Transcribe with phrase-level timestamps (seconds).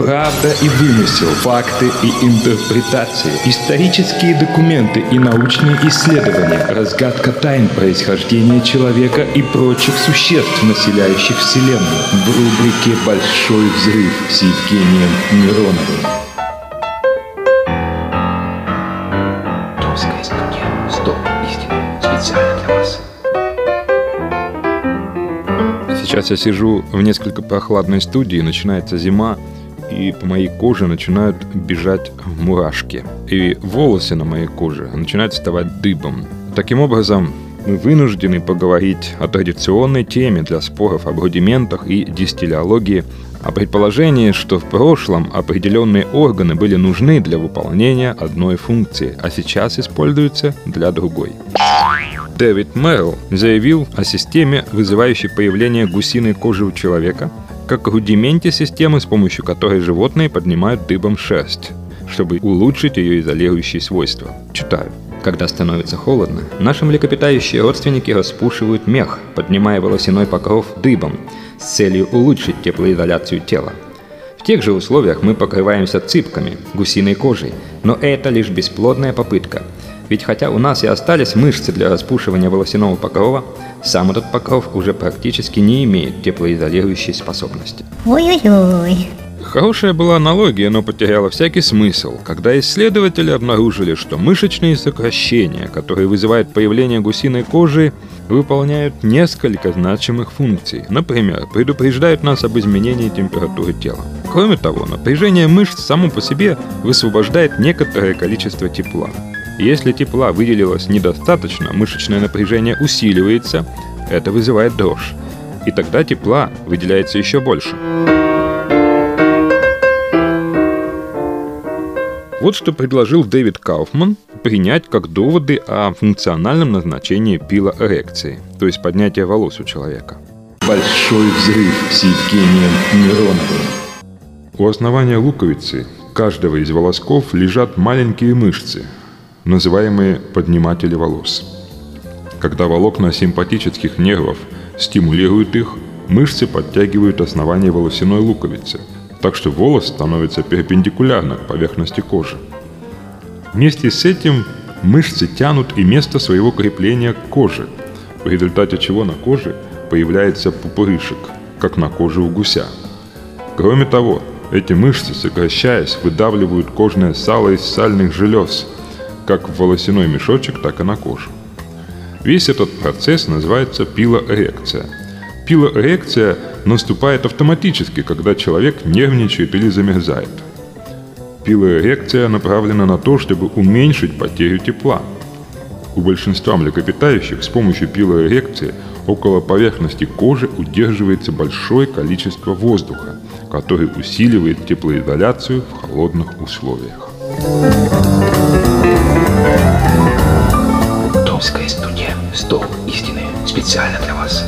[0.00, 9.20] Правда и вымысел, факты и интерпретации, исторические документы и научные исследования, разгадка тайн происхождения человека
[9.34, 12.02] и прочих существ, населяющих Вселенную.
[12.12, 16.20] В рубрике «Большой взрыв» с Евгением Мироновым.
[26.02, 29.36] Сейчас я сижу в несколько прохладной студии, начинается зима,
[29.90, 33.04] и по моей коже начинают бежать мурашки.
[33.28, 36.24] И волосы на моей коже начинают вставать дыбом.
[36.54, 37.32] Таким образом,
[37.66, 43.04] мы вынуждены поговорить о традиционной теме для споров об рудиментах и дистиллиологии,
[43.42, 49.78] о предположении, что в прошлом определенные органы были нужны для выполнения одной функции, а сейчас
[49.78, 51.32] используются для другой.
[52.36, 57.30] Дэвид Мэрл заявил о системе, вызывающей появление гусиной кожи у человека,
[57.70, 61.70] как рудименте системы, с помощью которой животные поднимают дыбом шерсть,
[62.08, 64.34] чтобы улучшить ее изолирующие свойства.
[64.52, 64.90] Читаю.
[65.22, 71.20] Когда становится холодно, наши млекопитающие родственники распушивают мех, поднимая волосяной покров дыбом,
[71.60, 73.72] с целью улучшить теплоизоляцию тела.
[74.40, 77.52] В тех же условиях мы покрываемся цыпками, гусиной кожей,
[77.82, 79.64] но это лишь бесплодная попытка.
[80.08, 83.44] Ведь хотя у нас и остались мышцы для распушивания волосяного покрова,
[83.84, 87.84] сам этот покров уже практически не имеет теплоизолирующей способности.
[88.06, 89.10] Ой-ой-ой.
[89.42, 96.54] Хорошая была аналогия, но потеряла всякий смысл, когда исследователи обнаружили, что мышечные сокращения, которые вызывают
[96.54, 97.92] появление гусиной кожи,
[98.28, 100.84] выполняют несколько значимых функций.
[100.88, 104.04] Например, предупреждают нас об изменении температуры тела.
[104.32, 109.10] Кроме того, напряжение мышц само по себе высвобождает некоторое количество тепла.
[109.58, 113.66] Если тепла выделилось недостаточно, мышечное напряжение усиливается,
[114.08, 115.14] это вызывает дрожь.
[115.66, 117.76] И тогда тепла выделяется еще больше.
[122.40, 129.26] Вот что предложил Дэвид Кауфман принять как доводы о функциональном назначении пилоэрекции, то есть поднятия
[129.26, 130.16] волос у человека.
[130.66, 133.79] Большой взрыв с Евгением Мироновым.
[134.60, 138.84] У основания луковицы каждого из волосков лежат маленькие мышцы,
[139.46, 141.42] называемые подниматели волос.
[142.40, 144.36] Когда волокна симпатических нервов
[144.78, 145.76] стимулируют их,
[146.08, 148.82] мышцы подтягивают основание волосяной луковицы,
[149.22, 152.36] так что волос становится перпендикулярно к поверхности кожи.
[153.54, 154.44] Вместе с этим
[154.82, 157.66] мышцы тянут и место своего крепления к коже,
[158.22, 159.56] в результате чего на коже
[159.88, 161.16] появляется пупырышек,
[161.58, 162.66] как на коже у гуся.
[163.56, 168.66] Кроме того, эти мышцы, сокращаясь, выдавливают кожное сало из сальных желез,
[169.26, 171.30] как в волосяной мешочек, так и на кожу.
[172.24, 174.86] Весь этот процесс называется пилоэрекция.
[175.46, 180.28] Пилоэрекция наступает автоматически, когда человек нервничает или замерзает.
[181.44, 185.02] Пилоэрекция направлена на то, чтобы уменьшить потерю тепла.
[185.96, 188.74] У большинства млекопитающих с помощью пилоэрекции
[189.06, 193.19] около поверхности кожи удерживается большое количество воздуха,
[193.50, 197.10] который усиливает теплоизоляцию в холодных условиях.
[201.26, 202.14] Томская студия.
[202.34, 202.66] Стоп.
[202.86, 203.22] Истины.
[203.46, 204.44] Специально для вас.